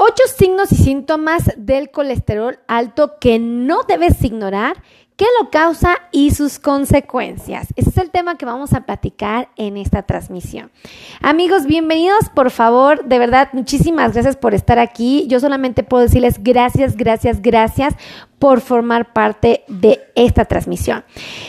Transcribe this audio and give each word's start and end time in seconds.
Ocho 0.00 0.22
signos 0.36 0.70
y 0.70 0.76
síntomas 0.76 1.50
del 1.56 1.90
colesterol 1.90 2.60
alto 2.68 3.18
que 3.20 3.40
no 3.40 3.82
debes 3.82 4.22
ignorar 4.22 4.76
qué 5.16 5.26
lo 5.40 5.50
causa 5.50 5.96
y 6.12 6.30
sus 6.30 6.60
consecuencias. 6.60 7.66
Ese 7.74 7.90
es 7.90 7.98
el 7.98 8.12
tema 8.12 8.38
que 8.38 8.46
vamos 8.46 8.74
a 8.74 8.82
platicar 8.82 9.48
en 9.56 9.76
esta 9.76 10.02
transmisión. 10.02 10.70
Amigos, 11.20 11.66
bienvenidos, 11.66 12.28
por 12.32 12.52
favor, 12.52 13.06
de 13.06 13.18
verdad, 13.18 13.48
muchísimas 13.52 14.12
gracias 14.12 14.36
por 14.36 14.54
estar 14.54 14.78
aquí. 14.78 15.26
Yo 15.26 15.40
solamente 15.40 15.82
puedo 15.82 16.04
decirles 16.04 16.44
gracias, 16.44 16.96
gracias, 16.96 17.42
gracias 17.42 17.96
por 18.38 18.60
formar 18.60 19.12
parte 19.12 19.64
de 19.68 20.00
esta 20.14 20.44
transmisión. 20.44 21.04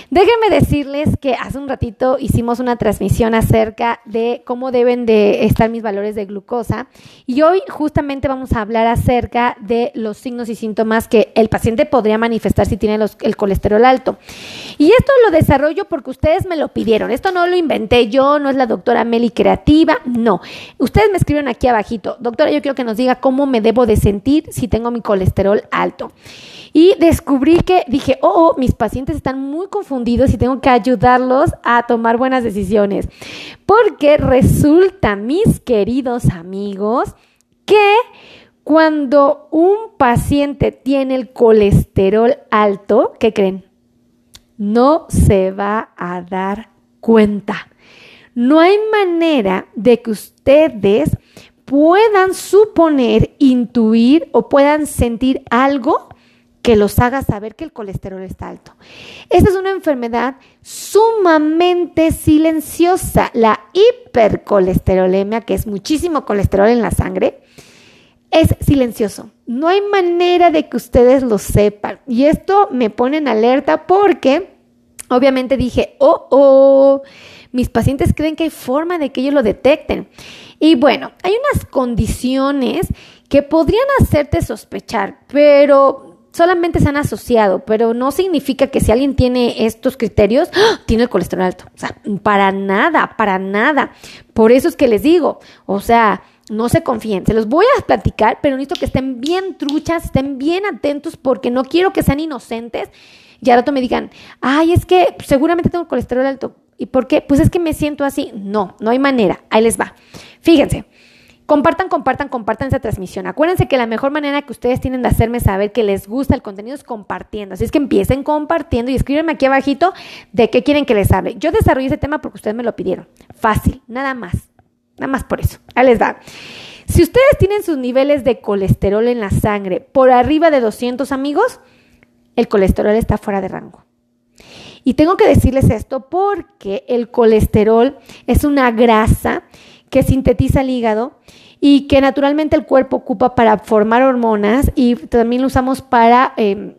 Déjenme 0.10 0.50
decirles 0.50 1.10
que 1.20 1.36
hace 1.36 1.58
un 1.58 1.68
ratito 1.68 2.18
hicimos 2.20 2.60
una 2.60 2.78
transmisión 2.78 3.36
acerca 3.36 4.02
de 4.06 4.42
cómo 4.46 4.72
deben 4.72 5.06
de 5.06 5.46
estar 5.46 5.70
mis 5.70 5.84
valores 5.84 6.16
de 6.16 6.26
glucosa 6.26 6.88
y 7.26 7.42
hoy 7.42 7.62
justamente 7.70 8.28
vamos 8.28 8.54
a 8.54 8.62
hablar 8.62 8.88
acerca 8.88 9.56
de 9.60 9.92
los 9.94 10.18
signos 10.18 10.50
y 10.50 10.56
síntomas 10.56 11.08
que 11.08 11.32
el 11.36 11.50
paciente 11.50 11.86
podría 11.86 12.18
manifestar 12.18 12.66
si 12.66 12.78
tiene 12.78 13.04
el 13.22 13.36
colesterol 13.38 13.86
alto. 13.86 14.18
Y 14.78 14.92
esto 14.92 15.12
lo 15.26 15.32
desarrollo 15.32 15.86
porque 15.86 16.12
ustedes 16.12 16.48
me 16.48 16.56
lo 16.56 16.70
pidieron. 16.70 17.12
Esto 17.12 17.32
no 17.32 17.46
lo 17.48 17.56
inventé 17.56 18.10
yo, 18.10 18.40
no 18.40 18.50
es 18.50 18.56
la 18.56 18.66
doctora 18.66 19.04
Meli 19.04 19.30
Creativa, 19.30 20.00
no. 20.06 20.42
Ustedes 20.78 21.10
me 21.12 21.18
escriben 21.18 21.48
aquí 21.48 21.68
abajito, 21.68 22.18
doctora, 22.20 22.52
yo 22.52 22.62
quiero 22.62 22.76
que 22.76 22.84
nos 22.84 22.98
diga 22.98 23.16
cómo 23.16 23.46
me 23.46 23.62
debo 23.62 23.86
de 23.86 23.96
sentir 23.96 24.46
si 24.52 24.68
tengo 24.68 24.92
mi 24.92 25.02
colesterol 25.02 25.64
alto. 25.72 26.12
Y 26.74 26.96
descubrí 27.00 27.60
que 27.62 27.84
dije, 27.88 28.20
oh, 28.22 28.54
oh, 28.54 28.60
mis 28.60 28.74
pacientes 28.74 29.16
están 29.16 29.40
muy 29.40 29.68
confundidos 29.68 30.34
y 30.34 30.38
tengo 30.38 30.62
que 30.62 30.70
ayudarlos 30.70 31.52
a 31.64 31.86
tomar 31.88 32.18
buenas 32.18 32.44
decisiones. 32.44 33.08
Porque 33.66 34.18
resulta, 34.18 35.16
mis 35.16 35.60
queridos 35.60 36.30
amigos, 36.30 37.16
que 37.66 37.96
cuando 38.64 39.48
un 39.52 39.96
paciente 39.98 40.72
tiene 40.72 41.16
el 41.16 41.34
colesterol 41.34 42.38
alto, 42.52 43.14
¿qué 43.20 43.34
creen? 43.34 43.66
No 44.58 45.06
se 45.10 45.52
va 45.52 45.90
a 45.98 46.22
dar 46.22 46.70
cuenta. 47.00 47.68
No 48.36 48.60
hay 48.60 48.78
manera 48.92 49.68
de 49.76 50.02
que 50.02 50.12
ustedes 50.12 51.18
puedan 51.66 52.34
suponer, 52.34 53.36
intuir 53.40 54.30
o 54.32 54.50
puedan 54.50 54.88
sentir 54.88 55.44
algo 55.50 56.09
que 56.62 56.76
los 56.76 57.00
haga 57.00 57.22
saber 57.22 57.56
que 57.56 57.64
el 57.64 57.72
colesterol 57.72 58.22
está 58.24 58.50
alto. 58.50 58.74
Esta 59.30 59.50
es 59.50 59.56
una 59.56 59.72
enfermedad 59.72 60.36
sumamente 60.62 62.12
silenciosa. 62.12 63.32
La 63.34 63.60
hipercolesterolemia, 63.74 65.42
que 65.42 65.54
es 65.54 65.68
muchísimo 65.68 66.26
colesterol 66.26 66.68
en 66.68 66.82
la 66.82 66.92
sangre, 66.92 67.42
es 68.32 68.56
silencioso. 68.60 69.32
No 69.46 69.68
hay 69.68 69.82
manera 69.82 70.52
de 70.52 70.70
que 70.70 70.78
ustedes 70.78 71.24
lo 71.24 71.38
sepan. 71.38 72.00
Y 72.08 72.26
esto 72.26 72.70
me 72.72 72.90
pone 72.90 73.18
en 73.18 73.28
alerta 73.28 73.88
porque 73.88 74.58
obviamente 75.10 75.58
dije, 75.58 75.96
oh, 76.00 76.28
oh, 76.30 77.02
mis 77.52 77.70
pacientes 77.70 78.14
creen 78.16 78.36
que 78.36 78.44
hay 78.44 78.50
forma 78.50 78.98
de 78.98 79.12
que 79.12 79.22
ellos 79.22 79.34
lo 79.34 79.44
detecten. 79.44 80.10
Y 80.60 80.76
bueno, 80.76 81.14
hay 81.24 81.34
unas 81.34 81.66
condiciones 81.66 82.88
que 83.30 83.44
podrían 83.44 83.86
hacerte 84.02 84.42
sospechar, 84.42 85.22
pero 85.28 86.09
solamente 86.32 86.80
se 86.80 86.90
han 86.90 86.98
asociado, 86.98 87.66
pero 87.66 87.94
no 87.94 88.12
significa 88.12 88.68
que 88.68 88.80
si 88.80 88.92
alguien 88.92 89.16
tiene 89.16 89.66
estos 89.66 89.98
criterios, 89.98 90.50
¡ah! 90.54 90.82
tiene 90.86 91.04
el 91.04 91.10
colesterol 91.10 91.46
alto. 91.46 91.66
O 91.76 91.78
sea, 91.78 91.96
para 92.24 92.52
nada, 92.52 93.16
para 93.18 93.40
nada. 93.40 93.92
Por 94.34 94.52
eso 94.52 94.68
es 94.68 94.76
que 94.76 94.88
les 94.88 95.04
digo, 95.04 95.40
o 95.66 95.80
sea, 95.80 96.24
no 96.50 96.70
se 96.70 96.84
confíen. 96.84 97.26
Se 97.26 97.34
los 97.34 97.48
voy 97.48 97.66
a 97.78 97.82
platicar, 97.82 98.40
pero 98.42 98.56
necesito 98.56 98.80
que 98.80 98.86
estén 98.86 99.22
bien 99.22 99.58
truchas, 99.58 100.06
estén 100.06 100.38
bien 100.38 100.66
atentos 100.66 101.18
porque 101.18 101.52
no 101.52 101.64
quiero 101.64 101.94
que 101.94 102.04
sean 102.04 102.20
inocentes 102.20 102.90
y 103.42 103.50
al 103.50 103.58
rato 103.58 103.72
me 103.72 103.82
digan, 103.82 104.12
ay, 104.42 104.74
es 104.74 104.86
que 104.86 105.16
seguramente 105.26 105.70
tengo 105.70 105.88
colesterol 105.88 106.26
alto. 106.26 106.56
¿Y 106.78 106.88
por 106.88 107.08
qué? 107.08 107.22
Pues 107.22 107.40
es 107.40 107.50
que 107.50 107.60
me 107.60 107.74
siento 107.74 108.04
así. 108.06 108.32
No, 108.34 108.76
no 108.80 108.90
hay 108.90 109.00
manera. 109.00 109.42
Ahí 109.50 109.64
les 109.64 109.80
va. 109.80 109.96
Fíjense. 110.42 110.86
Compartan, 111.50 111.90
compartan, 111.90 112.30
compartan 112.30 112.68
esa 112.68 112.80
transmisión. 112.80 113.26
Acuérdense 113.26 113.68
que 113.68 113.76
la 113.76 113.88
mejor 113.88 114.12
manera 114.12 114.44
que 114.44 114.52
ustedes 114.52 114.80
tienen 114.80 115.02
de 115.02 115.08
hacerme 115.08 115.40
saber 115.40 115.72
que 115.72 115.82
les 115.82 116.08
gusta 116.08 116.36
el 116.36 116.44
contenido 116.44 116.76
es 116.76 116.84
compartiendo. 116.84 117.56
Así 117.56 117.64
es 117.64 117.72
que 117.72 117.80
empiecen 117.80 118.22
compartiendo 118.22 118.92
y 118.92 118.96
escríbanme 118.96 119.32
aquí 119.32 119.48
abajito 119.48 119.92
de 120.32 120.52
qué 120.52 120.62
quieren 120.62 120.86
que 120.86 120.94
les 120.94 121.12
hable. 121.12 121.38
Yo 121.40 121.52
desarrollé 121.52 121.88
ese 121.88 121.98
tema 121.98 122.22
porque 122.22 122.36
ustedes 122.36 122.56
me 122.56 122.62
lo 122.62 122.76
pidieron. 122.76 123.08
Fácil, 123.34 123.82
nada 123.88 124.14
más. 124.14 124.36
Nada 125.00 125.12
más 125.12 125.24
por 125.24 125.40
eso. 125.40 125.58
Ahí 125.74 125.88
les 125.88 126.00
va. 126.00 126.20
Si 126.86 127.02
ustedes 127.02 127.40
tienen 127.40 127.64
sus 127.64 127.80
niveles 127.80 128.24
de 128.24 128.42
colesterol 128.42 129.08
en 129.08 129.20
la 129.20 129.32
sangre 129.32 129.80
por 129.80 130.12
arriba 130.12 130.52
de 130.52 130.60
200 130.60 131.12
amigos, 131.12 131.62
el 132.36 132.48
colesterol 132.48 132.94
está 132.94 133.18
fuera 133.18 133.42
de 133.42 133.48
rango. 133.48 133.86
Y 134.84 134.94
tengo 134.94 135.18
que 135.18 135.28
decirles 135.28 135.72
esto 135.72 136.12
porque 136.12 136.86
el 136.88 137.10
colesterol 137.10 137.98
es 138.28 138.44
una 138.44 138.70
grasa 138.70 139.46
que 139.90 140.04
sintetiza 140.04 140.62
el 140.62 140.70
hígado 140.70 141.19
y 141.62 141.88
que 141.88 142.02
naturalmente 142.02 142.56
el 142.56 142.66
cuerpo 142.66 142.98
ocupa 142.98 143.36
para 143.36 143.58
formar 143.60 144.02
hormonas 144.02 144.72
y 144.76 144.96
también 144.96 145.42
lo 145.42 145.48
usamos 145.48 145.82
para 145.82 146.34
em, 146.38 146.76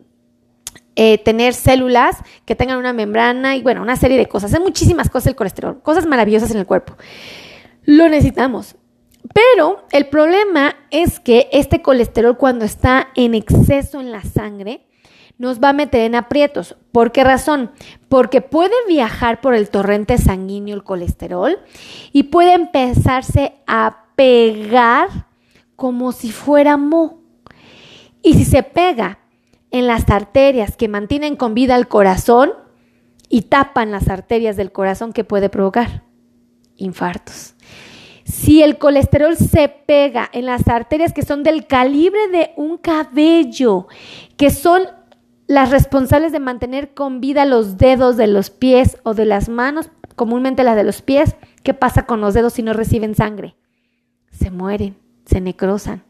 eh, 0.95 1.19
tener 1.19 1.53
células 1.53 2.17
que 2.45 2.55
tengan 2.55 2.77
una 2.77 2.93
membrana 2.93 3.55
y 3.55 3.61
bueno, 3.61 3.81
una 3.81 3.95
serie 3.95 4.17
de 4.17 4.27
cosas. 4.27 4.53
Hay 4.53 4.59
muchísimas 4.59 5.09
cosas 5.09 5.27
el 5.27 5.35
colesterol, 5.35 5.81
cosas 5.81 6.05
maravillosas 6.05 6.51
en 6.51 6.57
el 6.57 6.65
cuerpo. 6.65 6.95
Lo 7.85 8.09
necesitamos. 8.09 8.75
Pero 9.33 9.85
el 9.91 10.07
problema 10.07 10.75
es 10.89 11.19
que 11.19 11.47
este 11.51 11.81
colesterol 11.81 12.37
cuando 12.37 12.65
está 12.65 13.09
en 13.15 13.35
exceso 13.35 13.99
en 14.01 14.11
la 14.11 14.23
sangre, 14.23 14.87
nos 15.41 15.59
va 15.59 15.69
a 15.69 15.73
meter 15.73 16.01
en 16.01 16.13
aprietos. 16.13 16.75
¿Por 16.91 17.11
qué 17.11 17.23
razón? 17.23 17.71
Porque 18.09 18.41
puede 18.41 18.75
viajar 18.87 19.41
por 19.41 19.55
el 19.55 19.71
torrente 19.71 20.19
sanguíneo 20.19 20.75
el 20.75 20.83
colesterol 20.83 21.57
y 22.13 22.23
puede 22.23 22.53
empezarse 22.53 23.53
a 23.65 24.05
pegar 24.15 25.09
como 25.75 26.11
si 26.11 26.31
fuera 26.31 26.77
mo. 26.77 27.23
Y 28.21 28.35
si 28.35 28.45
se 28.45 28.61
pega 28.61 29.17
en 29.71 29.87
las 29.87 30.07
arterias 30.11 30.77
que 30.77 30.87
mantienen 30.87 31.35
con 31.35 31.55
vida 31.55 31.73
al 31.73 31.87
corazón 31.87 32.51
y 33.27 33.41
tapan 33.41 33.89
las 33.89 34.09
arterias 34.09 34.57
del 34.57 34.71
corazón, 34.71 35.11
¿qué 35.11 35.23
puede 35.23 35.49
provocar? 35.49 36.03
Infartos. 36.75 37.55
Si 38.25 38.61
el 38.61 38.77
colesterol 38.77 39.35
se 39.35 39.69
pega 39.69 40.29
en 40.33 40.45
las 40.45 40.67
arterias 40.67 41.13
que 41.13 41.23
son 41.23 41.41
del 41.41 41.65
calibre 41.65 42.27
de 42.27 42.51
un 42.57 42.77
cabello, 42.77 43.87
que 44.37 44.51
son 44.51 44.83
las 45.51 45.69
responsables 45.69 46.31
de 46.31 46.39
mantener 46.39 46.93
con 46.93 47.19
vida 47.19 47.43
los 47.43 47.77
dedos 47.77 48.15
de 48.15 48.27
los 48.27 48.49
pies 48.49 48.97
o 49.03 49.13
de 49.13 49.25
las 49.25 49.49
manos, 49.49 49.89
comúnmente 50.15 50.63
las 50.63 50.77
de 50.77 50.85
los 50.85 51.01
pies, 51.01 51.35
¿qué 51.61 51.73
pasa 51.73 52.05
con 52.05 52.21
los 52.21 52.33
dedos 52.33 52.53
si 52.53 52.63
no 52.63 52.71
reciben 52.71 53.15
sangre? 53.15 53.57
Se 54.31 54.49
mueren, 54.49 54.95
se 55.25 55.41
necrosan. 55.41 56.05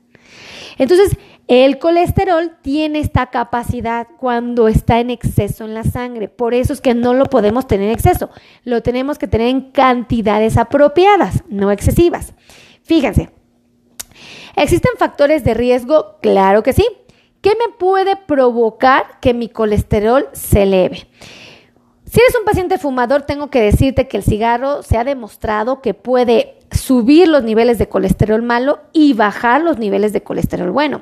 Entonces, 0.78 1.18
el 1.48 1.80
colesterol 1.80 2.52
tiene 2.62 3.00
esta 3.00 3.32
capacidad 3.32 4.08
cuando 4.20 4.68
está 4.68 5.00
en 5.00 5.10
exceso 5.10 5.66
en 5.66 5.74
la 5.74 5.86
sangre. 5.86 6.28
Por 6.28 6.54
eso 6.54 6.72
es 6.72 6.80
que 6.80 6.94
no 6.94 7.16
lo 7.16 7.26
podemos 7.26 7.66
tener 7.66 7.88
en 7.88 7.96
exceso. 7.96 8.30
Lo 8.64 8.84
tenemos 8.84 9.18
que 9.18 9.28
tener 9.28 9.48
en 9.48 9.72
cantidades 9.72 10.56
apropiadas, 10.56 11.44
no 11.50 11.72
excesivas. 11.72 12.36
Fíjense, 12.84 13.32
¿existen 14.56 14.92
factores 15.00 15.44
de 15.44 15.56
riesgo? 15.56 16.20
Claro 16.22 16.62
que 16.62 16.74
sí. 16.74 16.86
¿Qué 17.42 17.52
me 17.52 17.74
puede 17.74 18.16
provocar 18.16 19.20
que 19.20 19.34
mi 19.34 19.50
colesterol 19.50 20.30
se 20.32 20.64
eleve? 20.64 21.08
Si 22.06 22.20
eres 22.20 22.36
un 22.38 22.46
paciente 22.46 22.78
fumador, 22.78 23.24
tengo 23.24 23.50
que 23.50 23.62
decirte 23.62 24.08
que 24.08 24.18
el 24.18 24.24
cigarro 24.24 24.84
se 24.84 24.98
ha 24.98 25.04
demostrado 25.04 25.82
que 25.82 25.94
puede 25.94 26.60
subir 26.72 27.28
los 27.28 27.44
niveles 27.44 27.78
de 27.78 27.90
colesterol 27.90 28.42
malo 28.42 28.80
y 28.94 29.14
bajar 29.14 29.62
los 29.62 29.80
niveles 29.80 30.14
de 30.14 30.22
colesterol 30.22 30.72
bueno. 30.72 31.02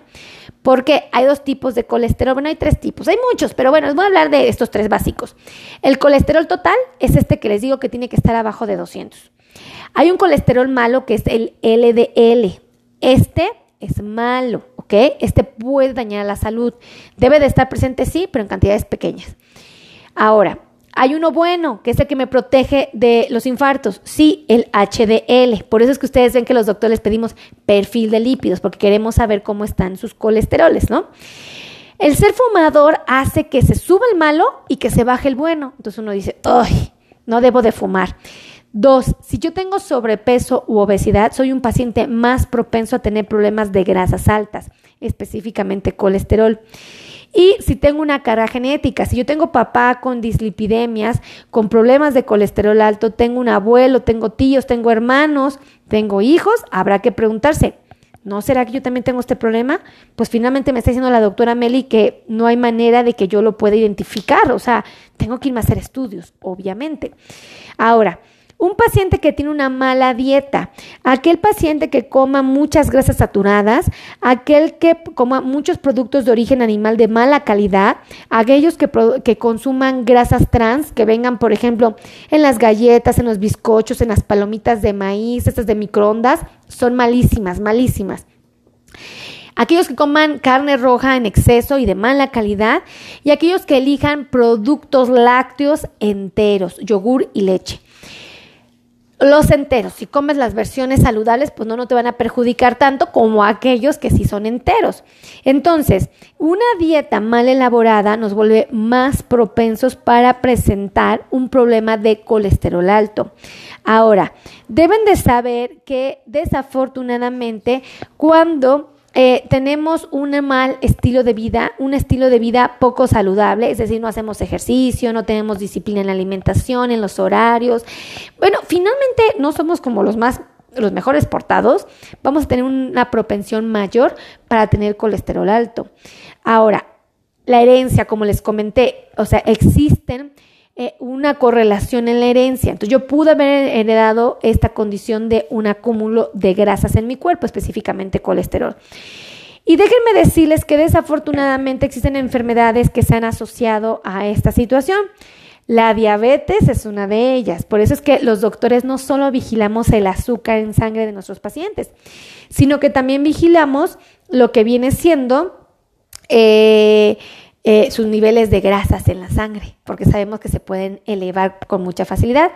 Porque 0.62 1.09
hay 1.12 1.25
dos 1.25 1.44
tipos 1.44 1.75
de 1.75 1.86
colesterol, 1.86 2.36
bueno, 2.36 2.50
hay 2.50 2.56
tres 2.56 2.80
tipos, 2.80 3.07
hay 3.07 3.18
muchos, 3.31 3.53
pero 3.53 3.71
bueno, 3.71 3.88
les 3.88 3.95
voy 3.95 4.03
a 4.03 4.07
hablar 4.07 4.30
de 4.30 4.50
estos 4.50 4.71
tres 4.71 4.88
básicos. 4.88 5.35
El 5.81 6.00
colesterol 6.00 6.47
total 6.47 6.75
es 7.00 7.15
este 7.15 7.39
que 7.39 7.50
les 7.50 7.62
digo 7.62 7.80
que 7.80 7.89
tiene 7.89 8.07
que 8.07 8.15
estar 8.15 8.35
abajo 8.35 8.65
de 8.65 8.77
200. 8.77 9.31
Hay 9.94 10.12
un 10.12 10.18
colesterol 10.18 10.68
malo 10.68 11.06
que 11.06 11.15
es 11.15 11.24
el 11.25 11.56
LDL. 11.63 12.62
Este 13.01 13.50
es 13.80 14.01
malo, 14.03 14.63
¿ok? 14.89 15.18
Este 15.19 15.44
puede 15.44 15.94
dañar 15.94 16.25
la 16.25 16.36
salud. 16.36 16.74
Debe 17.18 17.39
de 17.39 17.45
estar 17.45 17.69
presente, 17.69 18.06
sí, 18.06 18.27
pero 18.31 18.44
en 18.44 18.50
cantidades 18.50 18.86
pequeñas. 18.86 19.36
Ahora, 20.15 20.59
hay 20.95 21.13
uno 21.13 21.31
bueno, 21.31 21.81
que 21.83 21.91
es 21.91 22.00
el 22.00 22.07
que 22.07 22.15
me 22.15 22.27
protege 22.27 22.89
de 22.94 23.27
los 23.30 23.45
infartos. 23.45 24.01
Sí, 24.03 24.45
el 24.47 24.69
HDL. 24.74 25.63
Por 25.69 25.83
eso 25.83 25.91
es 25.91 26.00
que 26.00 26.07
ustedes 26.07 26.33
ven 26.33 26.45
que 26.45 26.56
los 26.56 26.65
doctores 26.65 27.00
pedimos 27.00 27.36
perfil 27.65 28.09
de 28.09 28.19
lípidos, 28.19 28.59
porque 28.59 28.80
queremos 28.80 29.15
saber 29.15 29.44
cómo 29.44 29.63
están 29.63 29.95
sus 29.95 30.13
colesteroles, 30.15 30.89
¿no? 30.89 31.07
El 32.00 32.15
ser 32.15 32.33
fumador 32.33 33.01
hace 33.07 33.47
que 33.47 33.62
se 33.62 33.75
suba 33.75 34.06
el 34.12 34.18
malo 34.18 34.45
y 34.68 34.77
que 34.77 34.89
se 34.89 35.03
baje 35.03 35.27
el 35.27 35.35
bueno. 35.35 35.74
Entonces 35.77 36.00
uno 36.00 36.12
dice, 36.12 36.38
¡ay! 36.44 36.94
No 37.25 37.42
debo 37.42 37.62
de 37.62 37.71
fumar. 37.71 38.15
Dos, 38.71 39.16
si 39.21 39.39
yo 39.39 39.51
tengo 39.51 39.80
sobrepeso 39.80 40.63
u 40.68 40.77
obesidad, 40.77 41.31
soy 41.31 41.51
un 41.51 41.62
paciente 41.62 42.07
más 42.07 42.45
propenso 42.45 42.95
a 42.95 43.00
tener 43.00 43.27
problemas 43.27 43.71
de 43.71 43.83
grasas 43.83 44.27
altas, 44.27 44.69
específicamente 45.00 45.95
colesterol. 45.95 46.60
Y 47.33 47.56
si 47.62 47.75
tengo 47.75 48.01
una 48.01 48.21
carga 48.21 48.48
genética, 48.48 49.06
si 49.06 49.16
yo 49.16 49.25
tengo 49.25 49.51
papá 49.51 50.00
con 50.01 50.21
dislipidemias, 50.21 51.21
con 51.50 51.69
problemas 51.69 52.13
de 52.13 52.25
colesterol 52.25 52.80
alto, 52.81 53.12
tengo 53.12 53.39
un 53.39 53.50
abuelo, 53.50 54.01
tengo 54.01 54.31
tíos, 54.31 54.68
tengo 54.68 54.92
hermanos, 54.92 55.60
tengo 55.88 56.21
hijos, 56.21 56.63
habrá 56.71 57.00
que 57.00 57.12
preguntarse, 57.12 57.75
¿no 58.24 58.42
será 58.42 58.66
que 58.66 58.71
yo 58.71 58.81
también 58.83 59.04
tengo 59.04 59.19
este 59.19 59.36
problema? 59.36 59.80
Pues 60.16 60.30
finalmente 60.30 60.74
me 60.74 60.80
está 60.80 60.92
diciendo 60.92 61.10
la 61.10 61.21
doctora 61.21 61.56
Meli 61.56 61.83
que 61.83 62.24
no 62.27 62.45
hay 62.45 62.57
manera 62.57 63.04
de 63.04 63.13
que 63.13 63.27
yo 63.27 63.42
lo 63.42 63.57
pueda 63.57 63.75
identificar, 63.75 64.51
o 64.51 64.60
sea, 64.60 64.86
tengo 65.18 65.39
que 65.39 65.50
irme 65.50 65.60
a 65.60 65.63
hacer 65.63 65.80
estudios, 65.80 66.33
obviamente. 66.42 67.13
Ahora, 67.77 68.19
un 68.59 68.75
paciente 68.75 69.19
que 69.19 69.31
tiene 69.31 69.50
una 69.50 69.69
mala 69.69 70.13
dieta, 70.13 70.71
aquel 71.06 71.39
paciente 71.39 71.89
que 71.89 72.09
coma 72.09 72.41
muchas 72.41 72.91
grasas 72.91 73.15
saturadas, 73.15 73.89
aquel 74.19 74.77
que 74.77 74.97
coma 75.15 75.39
muchos 75.39 75.77
productos 75.77 76.25
de 76.25 76.31
origen 76.31 76.61
animal 76.61 76.97
de 76.97 77.07
mala 77.07 77.45
calidad, 77.45 77.97
aquellos 78.29 78.77
que, 78.77 79.38
consuman 79.38 80.03
grasas 80.03 80.51
trans, 80.51 80.91
que 80.91 81.06
vengan, 81.06 81.39
por 81.39 81.53
ejemplo, 81.53 81.95
en 82.29 82.41
las 82.41 82.59
galletas, 82.59 83.17
en 83.17 83.25
los 83.25 83.39
bizcochos, 83.39 84.01
en 84.01 84.09
las 84.09 84.23
palomitas 84.23 84.81
de 84.81 84.91
maíz, 84.91 85.47
estas 85.47 85.65
de 85.65 85.75
microondas, 85.75 86.41
son 86.67 86.95
malísimas, 86.95 87.61
malísimas 87.61 88.27
aquellos 89.56 89.89
que 89.89 89.95
coman 89.95 90.39
carne 90.39 90.77
roja 90.77 91.17
en 91.17 91.25
exceso 91.25 91.79
y 91.79 91.85
de 91.85 91.94
mala 91.94 92.31
calidad 92.31 92.81
y 93.25 93.31
aquellos 93.31 93.65
que 93.65 93.77
elijan 93.77 94.25
productos 94.25 95.09
lácteos 95.09 95.88
enteros, 96.00 96.77
yogur 96.79 97.29
y 97.33 97.41
leche. 97.41 97.81
Los 99.19 99.51
enteros, 99.51 99.92
si 99.94 100.07
comes 100.07 100.38
las 100.38 100.54
versiones 100.54 101.01
saludables, 101.01 101.51
pues 101.51 101.68
no, 101.68 101.75
no 101.75 101.88
te 101.88 101.94
van 101.95 102.07
a 102.07 102.13
perjudicar 102.13 102.75
tanto 102.75 103.12
como 103.12 103.44
aquellos 103.44 103.98
que 103.98 104.12
sí 104.12 104.24
son 104.24 104.45
enteros. 104.45 105.04
Entonces, 105.44 106.10
una 106.38 106.63
dieta 106.80 107.19
mal 107.19 107.50
elaborada 107.50 108.16
nos 108.16 108.33
vuelve 108.33 108.69
más 108.71 109.21
propensos 109.21 109.98
para 109.98 110.39
presentar 110.39 111.25
un 111.31 111.50
problema 111.50 111.98
de 111.98 112.21
colesterol 112.21 112.89
alto. 112.89 113.33
Ahora, 113.83 114.33
deben 114.69 115.04
de 115.04 115.18
saber 115.18 115.81
que 115.83 116.21
desafortunadamente 116.25 117.83
cuando 118.16 118.94
eh, 119.21 119.45
tenemos 119.50 120.07
un 120.12 120.30
mal 120.45 120.77
estilo 120.80 121.25
de 121.25 121.33
vida, 121.33 121.74
un 121.77 121.94
estilo 121.94 122.30
de 122.30 122.39
vida 122.39 122.77
poco 122.80 123.06
saludable, 123.06 123.69
es 123.69 123.77
decir, 123.77 124.00
no 124.00 124.07
hacemos 124.07 124.39
ejercicio, 124.39 125.12
no 125.12 125.25
tenemos 125.25 125.60
disciplina 125.60 126.00
en 126.00 126.07
la 126.07 126.13
alimentación, 126.13 126.89
en 126.89 127.01
los 127.01 127.19
horarios. 127.19 127.83
Bueno, 128.38 128.60
finalmente 128.66 129.24
no 129.38 129.51
somos 129.51 129.81
como 129.81 130.04
los 130.04 130.16
más 130.16 130.39
los 130.74 130.94
mejores 130.94 131.25
portados, 131.25 131.86
vamos 132.24 132.45
a 132.45 132.48
tener 132.48 132.63
una 132.63 133.12
propensión 133.12 133.69
mayor 133.69 134.16
para 134.48 134.68
tener 134.68 134.95
colesterol 134.95 135.50
alto. 135.50 135.89
Ahora, 136.45 136.88
la 137.45 137.62
herencia, 137.62 138.06
como 138.06 138.24
les 138.24 138.42
comenté, 138.42 139.10
o 139.18 139.25
sea, 139.25 139.39
existen 139.39 140.31
eh, 140.81 140.96
una 141.00 141.34
correlación 141.34 142.08
en 142.08 142.22
la 142.22 142.28
herencia. 142.28 142.72
Entonces 142.72 142.90
yo 142.90 143.06
pude 143.06 143.31
haber 143.31 143.68
heredado 143.76 144.40
esta 144.44 144.70
condición 144.70 145.28
de 145.28 145.46
un 145.50 145.68
acúmulo 145.68 146.31
de 146.34 146.54
grasas 146.54 146.96
en 146.96 147.06
mi 147.06 147.18
cuerpo, 147.18 147.46
específicamente 147.46 148.22
colesterol. 148.22 148.78
Y 149.66 149.76
déjenme 149.76 150.14
decirles 150.14 150.64
que 150.64 150.78
desafortunadamente 150.78 151.86
existen 151.86 152.16
enfermedades 152.16 152.90
que 152.90 153.02
se 153.02 153.14
han 153.14 153.26
asociado 153.26 154.00
a 154.06 154.28
esta 154.28 154.54
situación. 154.54 155.00
La 155.68 155.94
diabetes 155.94 156.70
es 156.70 156.86
una 156.86 157.08
de 157.08 157.34
ellas. 157.34 157.66
Por 157.66 157.81
eso 157.81 157.94
es 157.94 158.00
que 158.00 158.22
los 158.22 158.40
doctores 158.40 158.86
no 158.86 158.98
solo 158.98 159.31
vigilamos 159.31 159.90
el 159.90 160.08
azúcar 160.08 160.60
en 160.60 160.74
sangre 160.74 161.06
de 161.06 161.12
nuestros 161.12 161.42
pacientes, 161.42 161.90
sino 162.50 162.80
que 162.80 162.90
también 162.90 163.22
vigilamos 163.22 164.00
lo 164.30 164.54
que 164.54 164.64
viene 164.64 164.92
siendo 164.92 165.60
eh, 166.30 167.18
eh, 167.65 167.91
sus 167.91 168.06
niveles 168.06 168.50
de 168.50 168.61
grasas 168.61 169.07
en 169.09 169.19
la 169.19 169.29
sangre, 169.29 169.75
porque 169.83 170.06
sabemos 170.06 170.39
que 170.39 170.47
se 170.47 170.61
pueden 170.61 171.01
elevar 171.06 171.59
con 171.67 171.83
mucha 171.83 172.06
facilidad. 172.06 172.51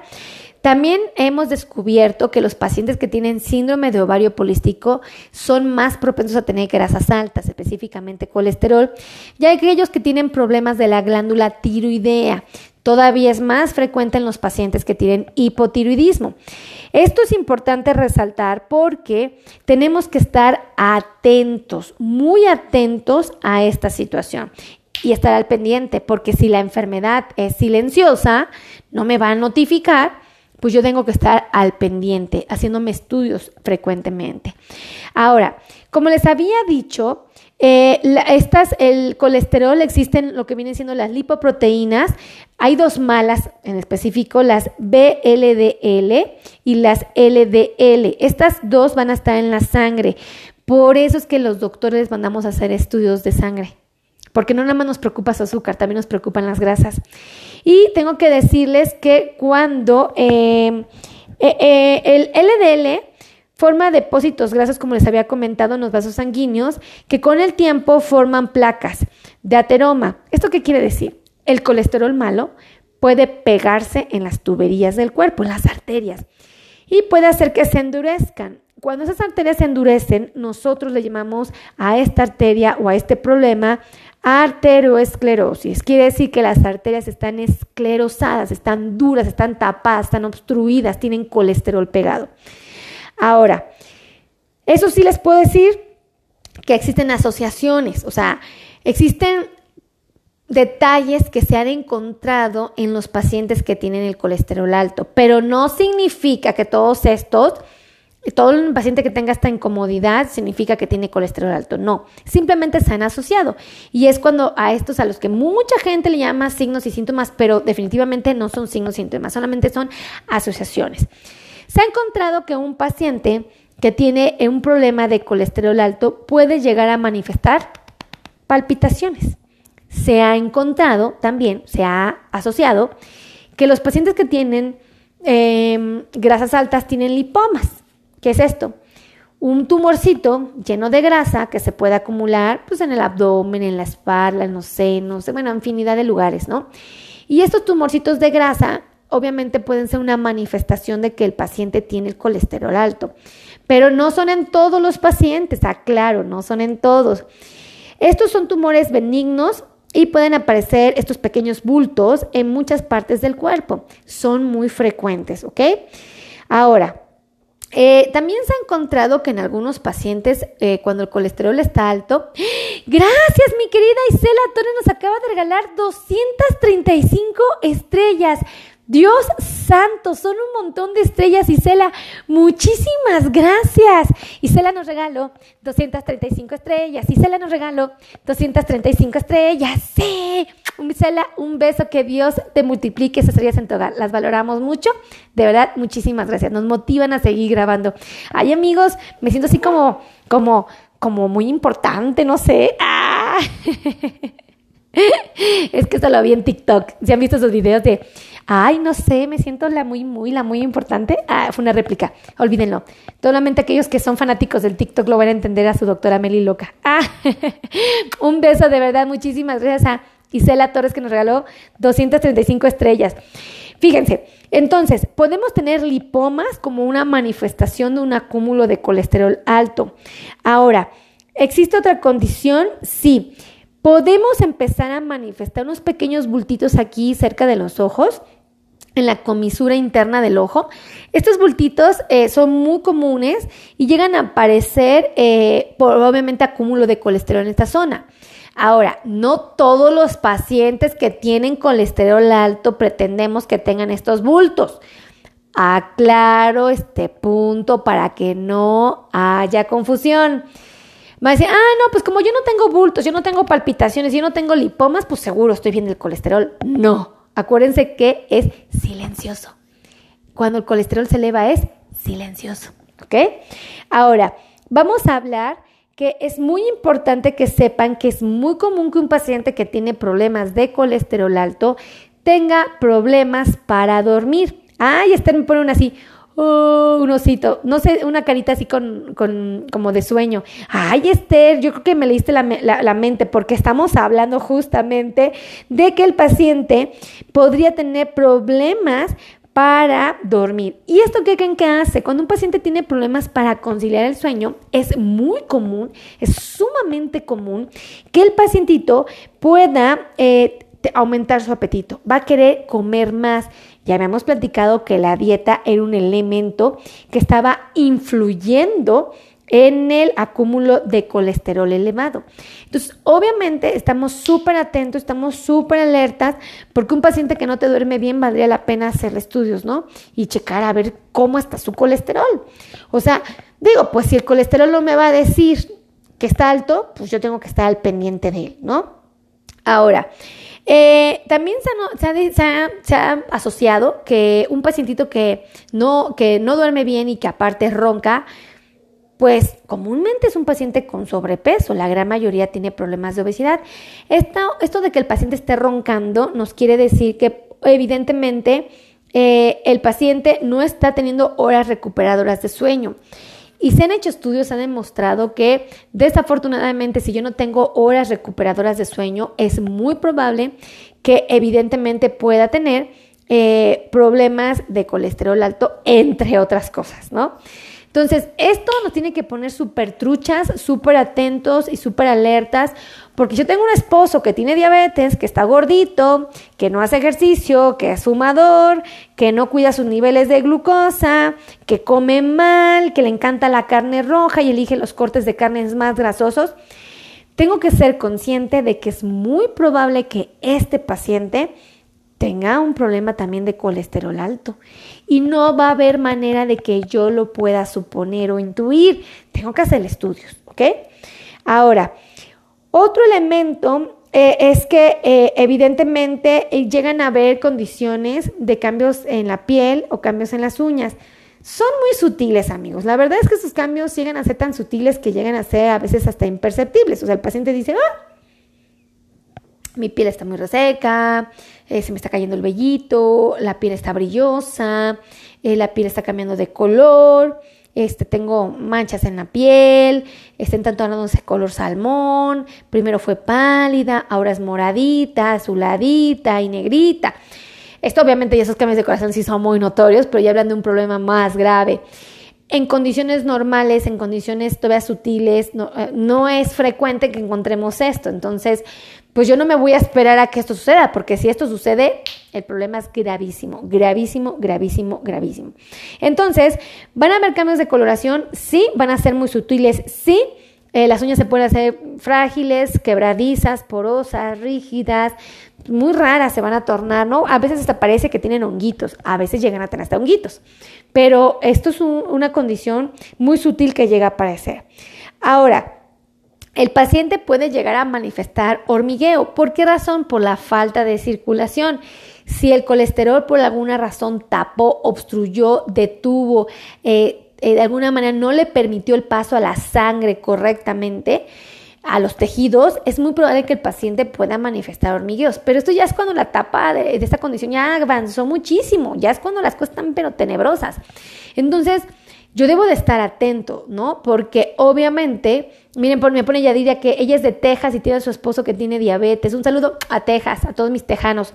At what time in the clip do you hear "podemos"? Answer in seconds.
225.15-225.53, 233.81-234.39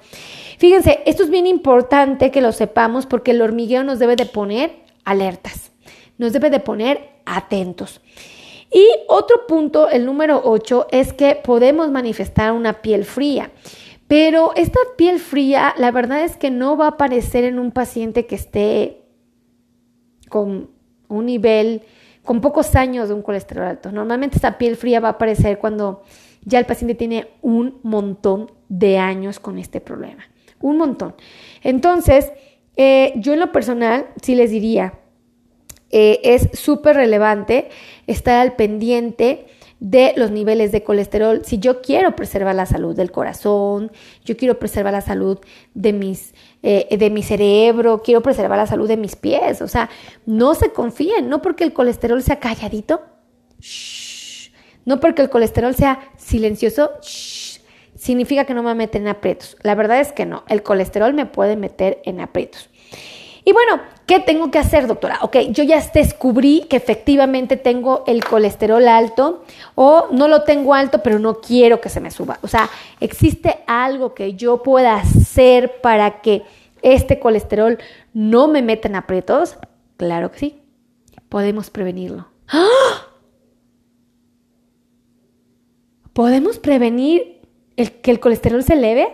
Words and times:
Fíjense, 0.58 1.00
esto 1.06 1.22
es 1.22 1.30
bien 1.30 1.46
importante 1.46 2.32
que 2.32 2.40
lo 2.40 2.50
sepamos 2.50 3.06
porque 3.06 3.30
el 3.30 3.42
hormigueo 3.42 3.84
nos 3.84 4.00
debe 4.00 4.16
de 4.16 4.26
poner 4.26 4.72
alertas, 5.04 5.70
nos 6.18 6.32
debe 6.32 6.50
de 6.50 6.58
poner 6.58 7.10
atentos. 7.24 8.00
Y 8.72 8.84
otro 9.06 9.46
punto, 9.46 9.88
el 9.88 10.04
número 10.04 10.42
8, 10.44 10.88
es 10.90 11.12
que 11.12 11.36
podemos 11.36 11.90
manifestar 11.90 12.52
una 12.52 12.82
piel 12.82 13.04
fría. 13.04 13.52
Pero 14.08 14.52
esta 14.56 14.80
piel 14.96 15.20
fría, 15.20 15.74
la 15.78 15.92
verdad 15.92 16.24
es 16.24 16.36
que 16.36 16.50
no 16.50 16.76
va 16.76 16.86
a 16.86 16.90
aparecer 16.90 17.44
en 17.44 17.58
un 17.58 17.70
paciente 17.70 18.26
que 18.26 18.34
esté 18.34 19.02
con 20.28 20.77
un 21.08 21.26
nivel 21.26 21.82
con 22.24 22.40
pocos 22.40 22.74
años 22.76 23.08
de 23.08 23.14
un 23.14 23.22
colesterol 23.22 23.64
alto. 23.64 23.90
Normalmente 23.90 24.36
esta 24.36 24.58
piel 24.58 24.76
fría 24.76 25.00
va 25.00 25.08
a 25.08 25.12
aparecer 25.12 25.58
cuando 25.58 26.02
ya 26.44 26.58
el 26.58 26.66
paciente 26.66 26.94
tiene 26.94 27.28
un 27.42 27.78
montón 27.82 28.50
de 28.68 28.98
años 28.98 29.40
con 29.40 29.58
este 29.58 29.80
problema. 29.80 30.24
Un 30.60 30.76
montón. 30.76 31.14
Entonces, 31.62 32.30
eh, 32.76 33.12
yo 33.16 33.32
en 33.32 33.40
lo 33.40 33.52
personal 33.52 34.06
sí 34.22 34.34
les 34.34 34.50
diría, 34.50 34.94
eh, 35.90 36.20
es 36.22 36.50
súper 36.52 36.96
relevante 36.96 37.70
estar 38.06 38.38
al 38.40 38.56
pendiente 38.56 39.46
de 39.80 40.12
los 40.16 40.30
niveles 40.30 40.72
de 40.72 40.82
colesterol. 40.82 41.42
Si 41.44 41.58
yo 41.58 41.80
quiero 41.82 42.16
preservar 42.16 42.54
la 42.54 42.66
salud 42.66 42.96
del 42.96 43.12
corazón, 43.12 43.92
yo 44.24 44.36
quiero 44.36 44.58
preservar 44.58 44.92
la 44.92 45.00
salud 45.00 45.38
de 45.74 45.92
mis 45.92 46.34
eh, 46.62 46.96
de 46.96 47.10
mi 47.10 47.22
cerebro, 47.22 48.02
quiero 48.02 48.20
preservar 48.20 48.58
la 48.58 48.66
salud 48.66 48.88
de 48.88 48.96
mis 48.96 49.14
pies. 49.14 49.62
O 49.62 49.68
sea, 49.68 49.88
no 50.26 50.54
se 50.54 50.72
confíen, 50.72 51.28
no 51.28 51.40
porque 51.42 51.64
el 51.64 51.72
colesterol 51.72 52.22
sea 52.22 52.40
calladito, 52.40 53.02
no 54.84 55.00
porque 55.00 55.22
el 55.22 55.30
colesterol 55.30 55.74
sea 55.74 56.00
silencioso, 56.16 56.90
significa 57.00 58.44
que 58.44 58.54
no 58.54 58.62
me 58.62 58.74
meten 58.74 59.02
en 59.02 59.08
aprietos. 59.08 59.56
La 59.62 59.74
verdad 59.74 60.00
es 60.00 60.12
que 60.12 60.26
no, 60.26 60.44
el 60.48 60.62
colesterol 60.62 61.14
me 61.14 61.26
puede 61.26 61.56
meter 61.56 62.00
en 62.04 62.20
aprietos. 62.20 62.70
Y 63.48 63.52
bueno, 63.54 63.80
¿qué 64.04 64.20
tengo 64.20 64.50
que 64.50 64.58
hacer, 64.58 64.86
doctora? 64.86 65.20
Ok, 65.22 65.38
yo 65.52 65.64
ya 65.64 65.82
descubrí 65.94 66.66
que 66.68 66.76
efectivamente 66.76 67.56
tengo 67.56 68.04
el 68.06 68.22
colesterol 68.22 68.86
alto 68.86 69.42
o 69.74 70.08
no 70.12 70.28
lo 70.28 70.42
tengo 70.42 70.74
alto, 70.74 71.02
pero 71.02 71.18
no 71.18 71.40
quiero 71.40 71.80
que 71.80 71.88
se 71.88 71.98
me 71.98 72.10
suba. 72.10 72.38
O 72.42 72.46
sea, 72.46 72.68
¿existe 73.00 73.60
algo 73.66 74.12
que 74.12 74.34
yo 74.34 74.62
pueda 74.62 74.96
hacer 74.96 75.80
para 75.80 76.20
que 76.20 76.42
este 76.82 77.18
colesterol 77.18 77.78
no 78.12 78.48
me 78.48 78.60
meta 78.60 78.86
en 78.86 78.96
aprietos? 78.96 79.56
Claro 79.96 80.30
que 80.30 80.38
sí. 80.38 80.60
Podemos 81.30 81.70
prevenirlo. 81.70 82.28
¡Ah! 82.48 83.06
¿Podemos 86.12 86.58
prevenir 86.58 87.40
que 87.76 88.10
el 88.10 88.20
colesterol 88.20 88.62
se 88.62 88.74
eleve? 88.74 89.08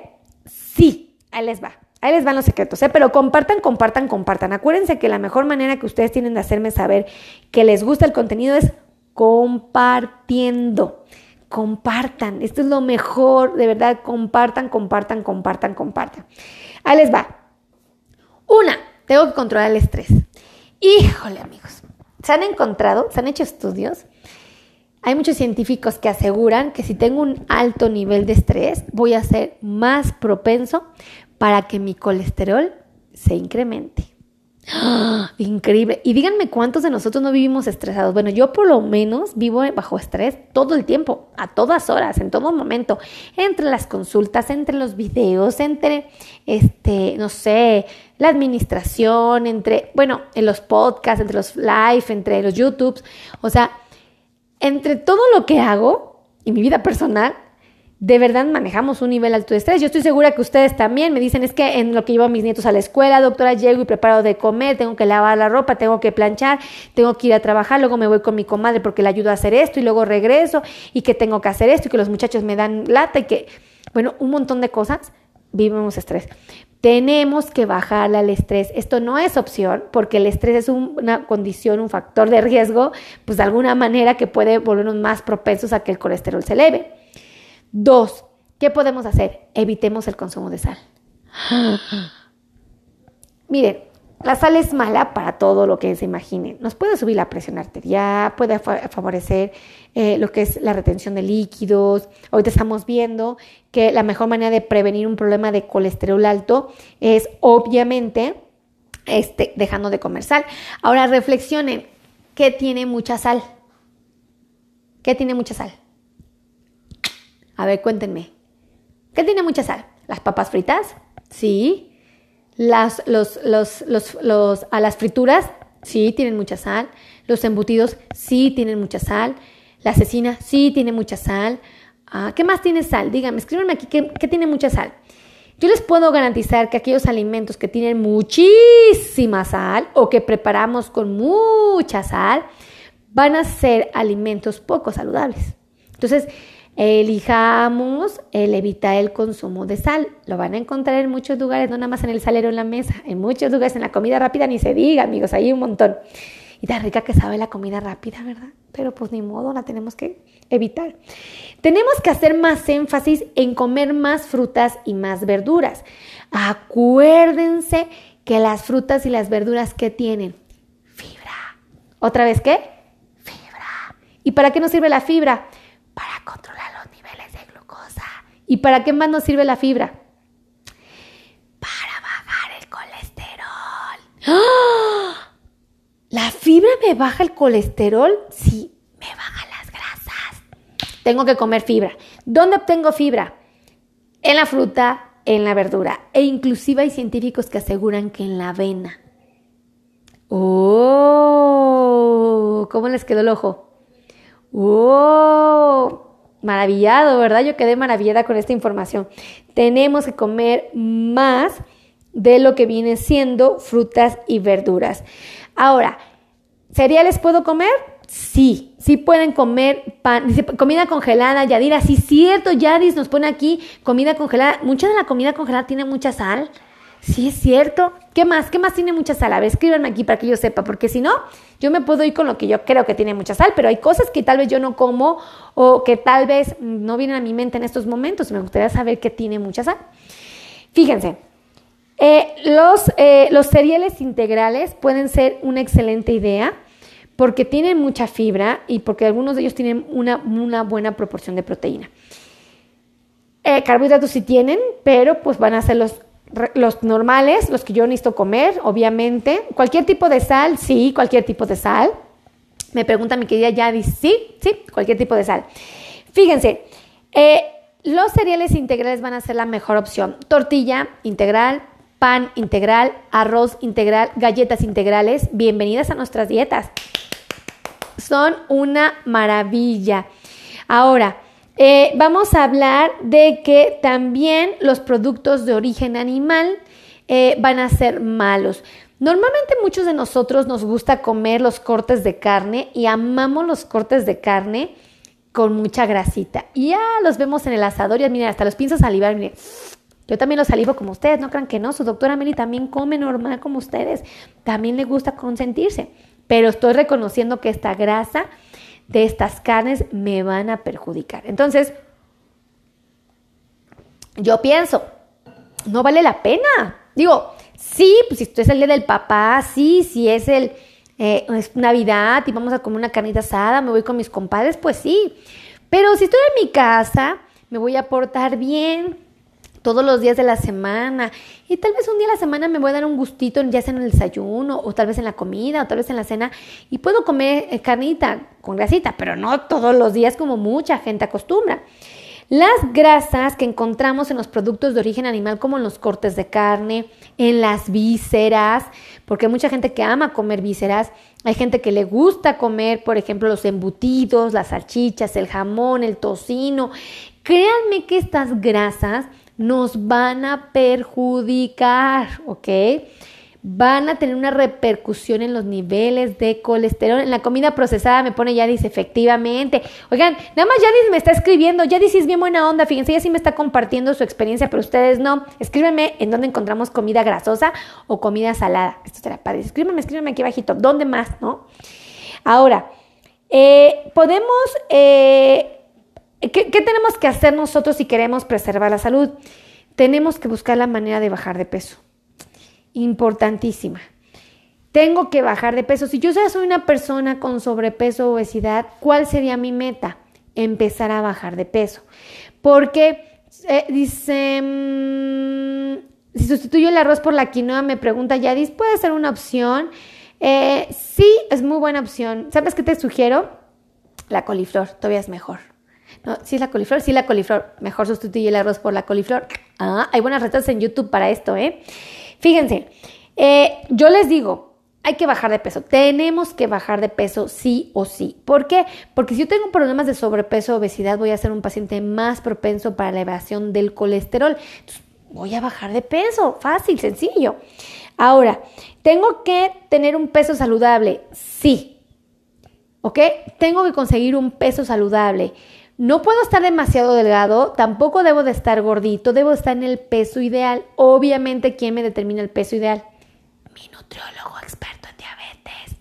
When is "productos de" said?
284.81-285.55, 344.29-344.81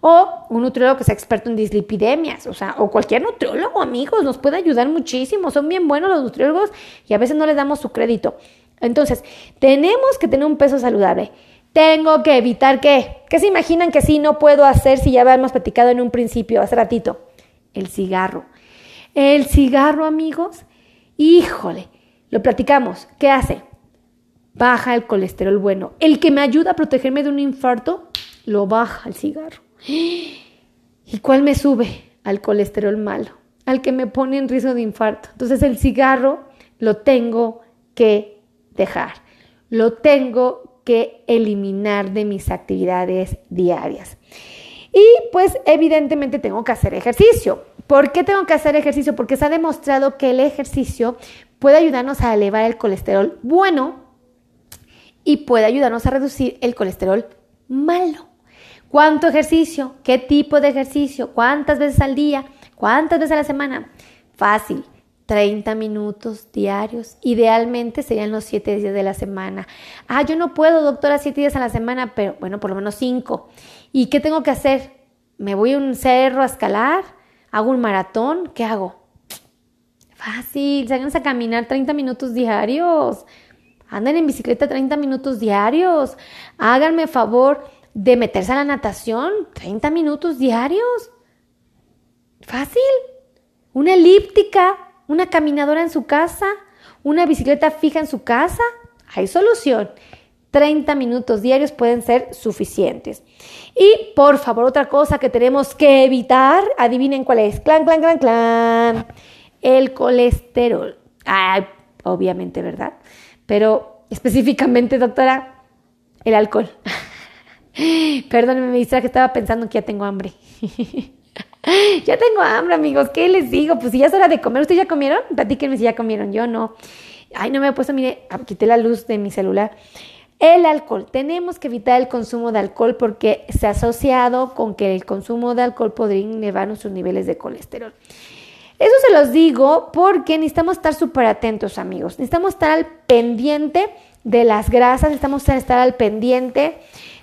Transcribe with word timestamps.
O 0.00 0.46
un 0.48 0.62
nutriólogo 0.62 0.96
que 0.96 1.04
sea 1.04 1.12
experto 1.12 1.50
en 1.50 1.56
dislipidemias, 1.56 2.46
o 2.46 2.54
sea, 2.54 2.76
o 2.78 2.90
cualquier 2.90 3.20
nutriólogo, 3.20 3.82
amigos, 3.82 4.24
nos 4.24 4.38
puede 4.38 4.56
ayudar 4.56 4.88
muchísimo. 4.88 5.50
Son 5.50 5.68
bien 5.68 5.88
buenos 5.88 6.08
los 6.08 6.22
nutriólogos 6.22 6.70
y 7.06 7.12
a 7.12 7.18
veces 7.18 7.36
no 7.36 7.44
les 7.44 7.56
damos 7.56 7.80
su 7.80 7.92
crédito. 7.92 8.38
Entonces, 8.80 9.24
tenemos 9.58 10.16
que 10.18 10.26
tener 10.26 10.46
un 10.46 10.56
peso 10.56 10.78
saludable. 10.78 11.32
Tengo 11.74 12.22
que 12.22 12.38
evitar 12.38 12.80
qué? 12.80 13.18
¿Qué 13.28 13.38
se 13.40 13.48
imaginan 13.48 13.90
que 13.90 14.00
sí 14.00 14.18
no 14.18 14.38
puedo 14.38 14.64
hacer 14.64 14.96
si 14.98 15.12
ya 15.12 15.20
habíamos 15.20 15.52
platicado 15.52 15.90
en 15.90 16.00
un 16.00 16.10
principio, 16.10 16.62
hace 16.62 16.76
ratito? 16.76 17.26
El 17.74 17.88
cigarro. 17.88 18.46
El 19.14 19.46
cigarro, 19.46 20.04
amigos, 20.04 20.64
híjole, 21.16 21.88
lo 22.30 22.42
platicamos. 22.42 23.08
¿Qué 23.18 23.30
hace? 23.30 23.62
Baja 24.54 24.94
el 24.94 25.06
colesterol 25.06 25.58
bueno. 25.58 25.92
El 26.00 26.18
que 26.18 26.30
me 26.30 26.40
ayuda 26.40 26.72
a 26.72 26.76
protegerme 26.76 27.22
de 27.22 27.28
un 27.28 27.38
infarto, 27.38 28.08
lo 28.44 28.66
baja 28.66 29.08
el 29.08 29.14
cigarro. 29.14 29.62
¿Y 29.86 31.18
cuál 31.22 31.42
me 31.42 31.54
sube? 31.54 32.02
Al 32.24 32.40
colesterol 32.40 32.96
malo, 32.96 33.30
al 33.66 33.82
que 33.82 33.92
me 33.92 34.06
pone 34.06 34.38
en 34.38 34.48
riesgo 34.48 34.74
de 34.74 34.80
infarto. 34.80 35.28
Entonces 35.32 35.62
el 35.62 35.78
cigarro 35.78 36.44
lo 36.78 36.96
tengo 36.98 37.60
que 37.94 38.42
dejar. 38.70 39.12
Lo 39.70 39.94
tengo 39.94 40.80
que 40.84 41.22
eliminar 41.26 42.12
de 42.12 42.24
mis 42.24 42.50
actividades 42.50 43.38
diarias. 43.48 44.16
Y 44.92 45.04
pues 45.32 45.58
evidentemente 45.66 46.38
tengo 46.38 46.62
que 46.64 46.72
hacer 46.72 46.94
ejercicio. 46.94 47.64
¿Por 47.86 48.12
qué 48.12 48.24
tengo 48.24 48.46
que 48.46 48.54
hacer 48.54 48.76
ejercicio? 48.76 49.14
Porque 49.14 49.36
se 49.36 49.44
ha 49.44 49.50
demostrado 49.50 50.16
que 50.16 50.30
el 50.30 50.40
ejercicio 50.40 51.16
puede 51.58 51.76
ayudarnos 51.76 52.20
a 52.20 52.34
elevar 52.34 52.64
el 52.64 52.76
colesterol 52.76 53.38
bueno 53.42 54.04
y 55.22 55.38
puede 55.38 55.64
ayudarnos 55.64 56.06
a 56.06 56.10
reducir 56.10 56.58
el 56.60 56.74
colesterol 56.74 57.26
malo. 57.68 58.28
¿Cuánto 58.88 59.26
ejercicio? 59.26 59.96
¿Qué 60.02 60.18
tipo 60.18 60.60
de 60.60 60.68
ejercicio? 60.68 61.32
¿Cuántas 61.32 61.78
veces 61.78 62.00
al 62.00 62.14
día? 62.14 62.44
¿Cuántas 62.76 63.18
veces 63.18 63.32
a 63.32 63.36
la 63.36 63.44
semana? 63.44 63.90
Fácil. 64.34 64.84
30 65.26 65.74
minutos 65.74 66.52
diarios. 66.52 67.16
Idealmente 67.22 68.02
serían 68.02 68.30
los 68.30 68.44
7 68.44 68.76
días 68.76 68.94
de 68.94 69.02
la 69.02 69.14
semana. 69.14 69.66
Ah, 70.06 70.22
yo 70.22 70.36
no 70.36 70.54
puedo, 70.54 70.82
doctora, 70.82 71.18
7 71.18 71.40
días 71.40 71.56
a 71.56 71.60
la 71.60 71.70
semana, 71.70 72.14
pero 72.14 72.36
bueno, 72.40 72.60
por 72.60 72.70
lo 72.70 72.76
menos 72.76 72.94
5. 72.96 73.48
¿Y 73.92 74.06
qué 74.06 74.20
tengo 74.20 74.42
que 74.42 74.50
hacer? 74.50 74.92
¿Me 75.38 75.54
voy 75.54 75.72
a 75.72 75.78
un 75.78 75.94
cerro 75.94 76.42
a 76.42 76.46
escalar? 76.46 77.04
¿Hago 77.54 77.70
un 77.70 77.80
maratón? 77.80 78.50
¿Qué 78.52 78.64
hago? 78.64 78.96
Fácil, 80.16 80.88
salgan 80.88 81.14
a 81.14 81.22
caminar 81.22 81.68
30 81.68 81.92
minutos 81.92 82.34
diarios. 82.34 83.24
Anden 83.88 84.16
en 84.16 84.26
bicicleta 84.26 84.66
30 84.66 84.96
minutos 84.96 85.38
diarios. 85.38 86.16
Háganme 86.58 87.06
favor 87.06 87.64
de 87.94 88.16
meterse 88.16 88.50
a 88.50 88.56
la 88.56 88.64
natación 88.64 89.30
30 89.54 89.90
minutos 89.90 90.38
diarios. 90.38 91.12
Fácil. 92.40 92.82
Una 93.72 93.94
elíptica 93.94 94.76
una 95.06 95.28
caminadora 95.28 95.82
en 95.82 95.90
su 95.90 96.06
casa, 96.06 96.46
una 97.02 97.26
bicicleta 97.26 97.70
fija 97.70 98.00
en 98.00 98.06
su 98.06 98.24
casa, 98.24 98.62
hay 99.14 99.26
solución. 99.26 99.90
30 100.54 100.94
minutos 100.94 101.42
diarios 101.42 101.72
pueden 101.72 102.00
ser 102.02 102.32
suficientes. 102.32 103.24
Y 103.74 104.14
por 104.14 104.38
favor, 104.38 104.64
otra 104.64 104.88
cosa 104.88 105.18
que 105.18 105.28
tenemos 105.28 105.74
que 105.74 106.04
evitar, 106.04 106.62
adivinen 106.78 107.24
cuál 107.24 107.40
es. 107.40 107.58
Clan, 107.58 107.84
clan, 107.84 108.00
clan, 108.00 108.18
clan. 108.18 109.06
El 109.60 109.92
colesterol. 109.94 110.96
Ah, 111.26 111.66
obviamente, 112.04 112.62
¿verdad? 112.62 112.92
Pero 113.46 114.04
específicamente, 114.10 114.98
doctora, 114.98 115.64
el 116.24 116.34
alcohol. 116.34 116.70
Perdónenme, 118.30 118.68
me 118.68 118.78
distraje, 118.78 119.08
estaba 119.08 119.32
pensando 119.32 119.68
que 119.68 119.74
ya 119.74 119.82
tengo 119.82 120.04
hambre. 120.04 120.34
ya 122.06 122.16
tengo 122.16 122.42
hambre, 122.42 122.76
amigos. 122.76 123.10
¿Qué 123.12 123.28
les 123.28 123.50
digo? 123.50 123.80
Pues 123.80 123.90
si 123.90 123.98
ya 123.98 124.06
es 124.06 124.14
hora 124.14 124.28
de 124.28 124.40
comer. 124.40 124.62
¿Ustedes 124.62 124.82
ya 124.82 124.86
comieron? 124.86 125.18
Platíquenme 125.34 125.78
si 125.78 125.82
ya 125.82 125.96
comieron. 125.96 126.32
Yo 126.32 126.46
no. 126.46 126.76
Ay, 127.34 127.50
no 127.50 127.58
me 127.58 127.66
he 127.66 127.72
puesto, 127.72 127.92
mire, 127.92 128.28
ah, 128.30 128.38
quité 128.38 128.66
la 128.66 128.76
luz 128.76 129.08
de 129.08 129.18
mi 129.18 129.32
celular. 129.32 129.72
El 130.38 130.66
alcohol. 130.66 131.06
Tenemos 131.10 131.58
que 131.58 131.68
evitar 131.68 132.00
el 132.00 132.08
consumo 132.08 132.52
de 132.52 132.58
alcohol 132.58 132.96
porque 132.96 133.46
se 133.48 133.66
ha 133.66 133.70
asociado 133.70 134.54
con 134.54 134.74
que 134.74 134.94
el 134.94 135.04
consumo 135.04 135.54
de 135.54 135.62
alcohol 135.62 135.92
podría 135.92 136.24
elevar 136.24 136.66
nuestros 136.66 136.92
niveles 136.92 137.26
de 137.26 137.38
colesterol. 137.38 137.94
Eso 138.78 138.94
se 139.06 139.12
los 139.14 139.30
digo 139.30 139.90
porque 139.92 140.36
necesitamos 140.36 140.76
estar 140.76 140.94
súper 140.94 141.26
atentos, 141.26 141.78
amigos. 141.78 142.18
Necesitamos 142.18 142.54
estar 142.54 142.72
al 142.72 142.86
pendiente 143.06 143.88
de 144.24 144.44
las 144.44 144.68
grasas, 144.70 145.10
necesitamos 145.10 145.48
estar 145.48 145.78
al 145.78 145.94
pendiente 145.94 146.78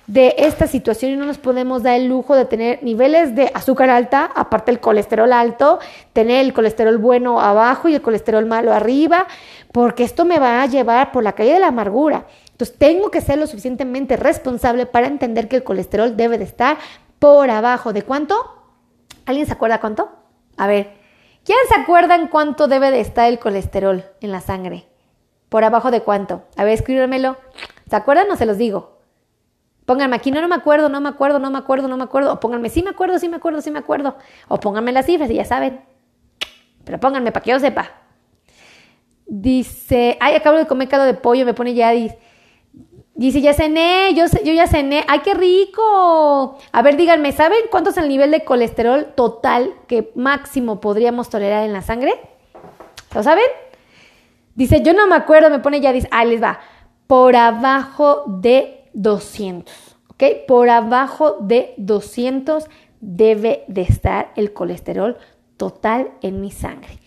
de 0.06 0.34
esta 0.38 0.66
situación 0.66 1.12
y 1.12 1.16
no 1.16 1.26
nos 1.26 1.38
podemos 1.38 1.82
dar 1.82 2.00
el 2.00 2.08
lujo 2.08 2.34
de 2.34 2.44
tener 2.44 2.82
niveles 2.82 3.34
de 3.34 3.50
azúcar 3.54 3.90
alta, 3.90 4.30
aparte 4.34 4.70
el 4.70 4.80
colesterol 4.80 5.32
alto, 5.32 5.78
tener 6.12 6.44
el 6.44 6.52
colesterol 6.52 6.98
bueno 6.98 7.40
abajo 7.40 7.88
y 7.88 7.94
el 7.94 8.02
colesterol 8.02 8.46
malo 8.46 8.72
arriba, 8.72 9.26
porque 9.72 10.04
esto 10.04 10.24
me 10.24 10.38
va 10.38 10.62
a 10.62 10.66
llevar 10.66 11.12
por 11.12 11.22
la 11.22 11.32
calle 11.32 11.54
de 11.54 11.60
la 11.60 11.68
amargura. 11.68 12.26
Entonces 12.62 12.78
tengo 12.78 13.10
que 13.10 13.20
ser 13.20 13.38
lo 13.38 13.48
suficientemente 13.48 14.16
responsable 14.16 14.86
para 14.86 15.08
entender 15.08 15.48
que 15.48 15.56
el 15.56 15.64
colesterol 15.64 16.16
debe 16.16 16.38
de 16.38 16.44
estar 16.44 16.78
por 17.18 17.50
abajo. 17.50 17.92
¿De 17.92 18.02
cuánto? 18.02 18.36
¿Alguien 19.26 19.46
se 19.46 19.52
acuerda 19.52 19.80
cuánto? 19.80 20.12
A 20.56 20.68
ver, 20.68 20.92
¿quién 21.44 21.58
se 21.68 21.80
acuerda 21.80 22.14
en 22.14 22.28
cuánto 22.28 22.68
debe 22.68 22.92
de 22.92 23.00
estar 23.00 23.28
el 23.28 23.40
colesterol 23.40 24.04
en 24.20 24.30
la 24.30 24.40
sangre? 24.40 24.86
¿Por 25.48 25.64
abajo 25.64 25.90
de 25.90 26.02
cuánto? 26.02 26.44
A 26.56 26.62
ver, 26.62 26.74
escríbemelo. 26.74 27.36
¿Se 27.90 27.96
acuerdan 27.96 28.30
o 28.30 28.36
se 28.36 28.46
los 28.46 28.58
digo? 28.58 29.00
Pónganme 29.84 30.14
aquí, 30.14 30.30
no, 30.30 30.40
no 30.40 30.46
me 30.46 30.54
acuerdo, 30.54 30.88
no 30.88 31.00
me 31.00 31.08
acuerdo, 31.08 31.40
no 31.40 31.50
me 31.50 31.58
acuerdo, 31.58 31.88
no 31.88 31.96
me 31.96 32.04
acuerdo. 32.04 32.32
O 32.32 32.38
pónganme, 32.38 32.68
sí 32.68 32.84
me 32.84 32.90
acuerdo, 32.90 33.18
sí 33.18 33.28
me 33.28 33.38
acuerdo, 33.38 33.60
sí 33.60 33.72
me 33.72 33.80
acuerdo. 33.80 34.18
O 34.46 34.60
pónganme 34.60 34.92
las 34.92 35.06
cifras 35.06 35.28
y 35.32 35.34
ya 35.34 35.44
saben. 35.44 35.80
Pero 36.84 37.00
pónganme 37.00 37.32
para 37.32 37.42
que 37.42 37.50
yo 37.50 37.58
sepa. 37.58 37.90
Dice, 39.26 40.16
ay, 40.20 40.36
acabo 40.36 40.58
de 40.58 40.68
comer 40.68 40.86
caldo 40.86 41.06
de 41.06 41.14
pollo, 41.14 41.44
me 41.44 41.54
pone 41.54 41.74
ya, 41.74 41.92
dice, 43.14 43.40
ya 43.40 43.54
cené, 43.54 44.14
yo, 44.14 44.24
yo 44.44 44.52
ya 44.52 44.66
cené, 44.66 45.04
ay, 45.08 45.20
qué 45.20 45.34
rico. 45.34 46.58
A 46.72 46.82
ver, 46.82 46.96
díganme, 46.96 47.32
¿saben 47.32 47.60
cuánto 47.70 47.90
es 47.90 47.96
el 47.96 48.08
nivel 48.08 48.30
de 48.30 48.44
colesterol 48.44 49.12
total 49.14 49.74
que 49.86 50.10
máximo 50.14 50.80
podríamos 50.80 51.28
tolerar 51.30 51.64
en 51.64 51.72
la 51.72 51.82
sangre? 51.82 52.12
¿Lo 53.14 53.22
saben? 53.22 53.44
Dice, 54.54 54.82
yo 54.82 54.92
no 54.92 55.06
me 55.06 55.16
acuerdo, 55.16 55.50
me 55.50 55.60
pone 55.60 55.80
ya, 55.80 55.92
dice, 55.92 56.08
ay, 56.10 56.28
les 56.28 56.42
va, 56.42 56.60
por 57.06 57.36
abajo 57.36 58.24
de 58.26 58.84
200, 58.92 59.96
¿ok? 60.10 60.24
Por 60.46 60.68
abajo 60.70 61.36
de 61.40 61.74
200 61.78 62.68
debe 63.00 63.64
de 63.68 63.82
estar 63.82 64.32
el 64.36 64.52
colesterol 64.52 65.16
total 65.56 66.10
en 66.22 66.40
mi 66.40 66.50
sangre. 66.50 66.98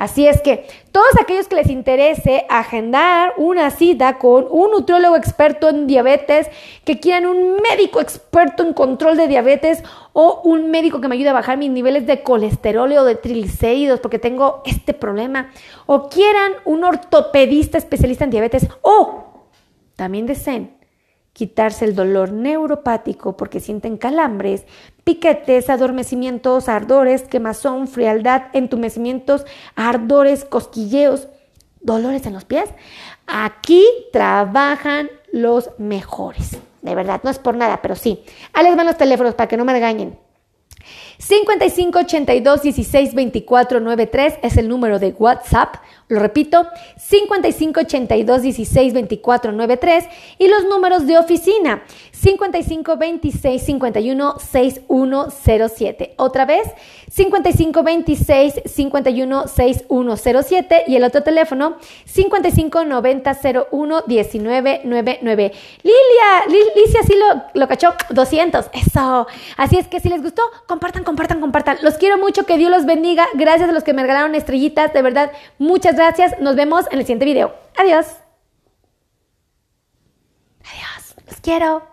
Así 0.00 0.26
es 0.26 0.40
que 0.40 0.66
todos 0.92 1.10
aquellos 1.20 1.46
que 1.46 1.56
les 1.56 1.68
interese 1.68 2.46
agendar 2.48 3.34
una 3.36 3.68
cita 3.68 4.16
con 4.16 4.46
un 4.48 4.70
nutriólogo 4.70 5.14
experto 5.14 5.68
en 5.68 5.86
diabetes, 5.86 6.48
que 6.86 6.98
quieran 6.98 7.26
un 7.26 7.56
médico 7.56 8.00
experto 8.00 8.62
en 8.62 8.72
control 8.72 9.18
de 9.18 9.28
diabetes 9.28 9.84
o 10.14 10.40
un 10.42 10.70
médico 10.70 11.02
que 11.02 11.08
me 11.08 11.16
ayude 11.16 11.28
a 11.28 11.34
bajar 11.34 11.58
mis 11.58 11.70
niveles 11.70 12.06
de 12.06 12.22
colesterol 12.22 12.90
o 12.90 13.04
de 13.04 13.16
triglicéridos 13.16 14.00
porque 14.00 14.18
tengo 14.18 14.62
este 14.64 14.94
problema, 14.94 15.50
o 15.84 16.08
quieran 16.08 16.52
un 16.64 16.82
ortopedista 16.82 17.76
especialista 17.76 18.24
en 18.24 18.30
diabetes 18.30 18.68
o 18.80 19.44
también 19.96 20.24
deseen 20.24 20.80
quitarse 21.34 21.84
el 21.84 21.94
dolor 21.94 22.32
neuropático 22.32 23.36
porque 23.36 23.60
sienten 23.60 23.98
calambres, 23.98 24.64
piquetes, 25.10 25.68
adormecimientos, 25.68 26.68
ardores, 26.68 27.22
quemazón, 27.22 27.88
frialdad, 27.88 28.44
entumecimientos, 28.52 29.44
ardores, 29.74 30.44
cosquilleos, 30.44 31.26
dolores 31.80 32.26
en 32.26 32.32
los 32.32 32.44
pies. 32.44 32.70
Aquí 33.26 33.84
trabajan 34.12 35.10
los 35.32 35.70
mejores. 35.78 36.58
De 36.82 36.94
verdad, 36.94 37.22
no 37.24 37.30
es 37.30 37.40
por 37.40 37.56
nada, 37.56 37.82
pero 37.82 37.96
sí. 37.96 38.22
Ahí 38.52 38.62
les 38.62 38.76
van 38.76 38.86
los 38.86 38.96
teléfonos 38.96 39.34
para 39.34 39.48
que 39.48 39.56
no 39.56 39.64
me 39.64 39.72
regañen. 39.72 40.16
5582 41.20 42.62
16 42.62 43.14
24 43.14 43.80
93 43.80 44.34
es 44.42 44.56
el 44.56 44.68
número 44.68 44.98
de 44.98 45.14
WhatsApp. 45.18 45.76
Lo 46.08 46.18
repito, 46.18 46.66
5582 46.96 48.42
16 48.42 48.94
24 48.94 49.52
93 49.52 50.04
y 50.38 50.48
los 50.48 50.64
números 50.64 51.06
de 51.06 51.18
oficina 51.18 51.82
55 52.12 52.96
26 52.96 53.62
51 53.62 54.38
6107. 54.38 56.14
Otra 56.16 56.46
vez, 56.46 56.66
55 57.10 57.82
26 57.82 58.54
51 58.64 59.46
6107 59.46 60.84
y 60.88 60.96
el 60.96 61.04
otro 61.04 61.22
teléfono 61.22 61.76
55 62.06 62.84
90 62.84 63.38
01 63.70 64.02
19 64.06 64.80
99. 64.84 65.52
Lilia, 65.82 66.60
Licia 66.74 67.02
sí 67.02 67.14
lo, 67.14 67.42
lo 67.60 67.68
cachó, 67.68 67.94
200. 68.10 68.70
Eso. 68.72 69.26
Así 69.56 69.78
es 69.78 69.86
que 69.86 70.00
si 70.00 70.08
les 70.08 70.22
gustó, 70.22 70.42
compartan, 70.66 71.04
compartan, 71.10 71.40
compartan. 71.40 71.78
Los 71.82 71.98
quiero 71.98 72.18
mucho, 72.18 72.46
que 72.46 72.56
Dios 72.56 72.70
los 72.70 72.86
bendiga. 72.86 73.26
Gracias 73.34 73.68
a 73.68 73.72
los 73.72 73.82
que 73.82 73.92
me 73.92 74.02
regalaron 74.02 74.34
estrellitas, 74.36 74.92
de 74.92 75.02
verdad, 75.02 75.32
muchas 75.58 75.96
gracias. 75.96 76.38
Nos 76.40 76.54
vemos 76.54 76.86
en 76.90 76.98
el 76.98 77.04
siguiente 77.04 77.24
video. 77.24 77.54
Adiós. 77.76 78.06
Adiós. 80.64 81.16
Los 81.26 81.40
quiero. 81.40 81.89